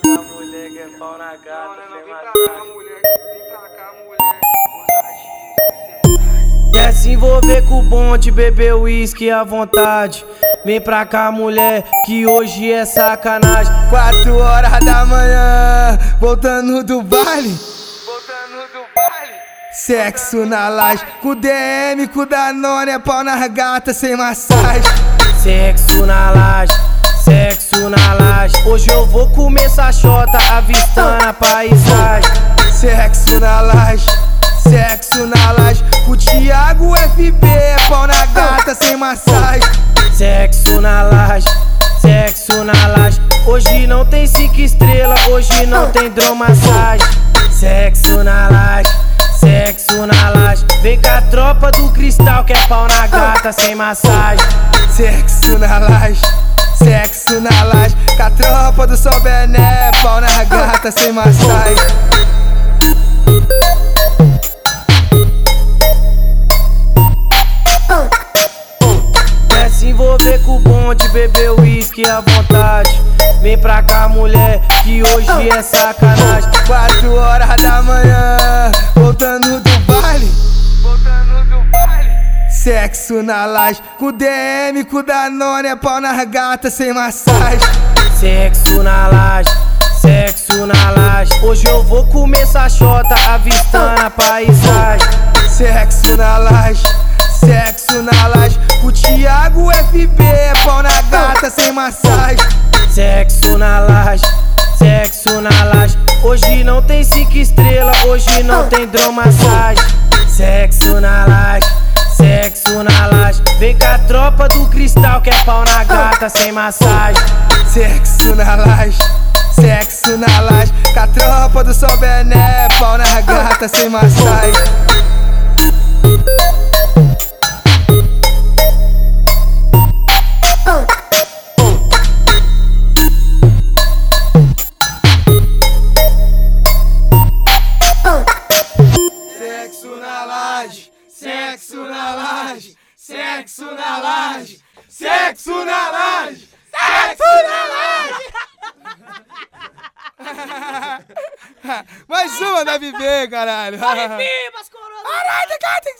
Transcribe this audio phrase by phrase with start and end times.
[0.00, 2.74] pra cá, mulher, que é pau na gata, Não, não, sem vem pra cá, massagem.
[2.74, 3.00] mulher.
[3.32, 4.40] Vem pra cá, mulher.
[6.72, 10.24] Quer se envolver com o bonde, beber uísque à vontade.
[10.64, 13.72] Vem pra cá, mulher, que hoje é sacanagem.
[13.90, 17.50] Quatro horas da manhã, voltando do baile.
[18.04, 19.34] Voltando do baile.
[19.72, 24.82] Sexo na laje, com DM, com Danone, é pau nas gatas sem massagem.
[25.42, 26.72] Sexo na laje,
[27.24, 28.23] sexo na laje.
[28.74, 32.28] Hoje eu vou comer essa chota, avistando a paisagem.
[32.72, 34.04] Sexo na laje,
[34.68, 39.62] sexo na laje, o Thiago FB, é pau na gata sem massagem.
[40.12, 41.46] Sexo na laje,
[42.00, 43.20] sexo na laje.
[43.46, 47.06] Hoje não tem cinco estrelas, hoje não tem dromassagem.
[47.52, 48.90] Sexo na laje,
[49.38, 50.66] sexo na laje.
[50.82, 54.44] Vem com a tropa do cristal que é pau na gata sem massagem.
[54.90, 56.20] Sexo na laje,
[56.76, 57.83] sexo na laje, a
[58.36, 61.76] tropa do Sol Bené, pau na gata sem massagem.
[69.48, 73.00] Quer se envolver com o bonde, beber uísque à vontade.
[73.40, 76.50] Vem pra cá, mulher, que hoje é sacanagem.
[76.66, 80.32] Quatro horas da manhã, voltando do baile.
[80.82, 82.10] Voltando do baile.
[82.50, 88.03] Sexo na laje, com DM, com Danone, é pau nas gatas sem massagem.
[88.14, 89.50] Sexo na laje,
[90.00, 91.32] sexo na laje.
[91.42, 95.08] Hoje eu vou comer essa chota, avistando a paisagem.
[95.50, 96.82] Sexo na laje,
[97.40, 102.38] sexo na laje, o Thiago FB, é pau na gata sem massagem.
[102.88, 104.24] Sexo na laje,
[104.78, 105.98] sexo na laje.
[106.22, 109.84] Hoje não tem cinco estrelas, hoje não tem dromassagem.
[110.28, 111.66] Sexo na laje,
[112.16, 113.42] sexo na laje.
[113.58, 117.22] Vem com a tropa do cristal que é pau na gata sem massagem.
[117.74, 119.02] Sexo na laje,
[119.52, 124.52] sexo na laje, com a tropa do Sol Bené, pau na gata sem massagem.
[139.36, 144.58] Sexo na laje, sexo na laje, sexo na laje,
[144.88, 146.53] sexo na laje,
[152.08, 153.78] Mais uma da Viver, caralho.
[153.78, 155.02] Viva as coroas!
[155.02, 155.94] Caralho, cara, tem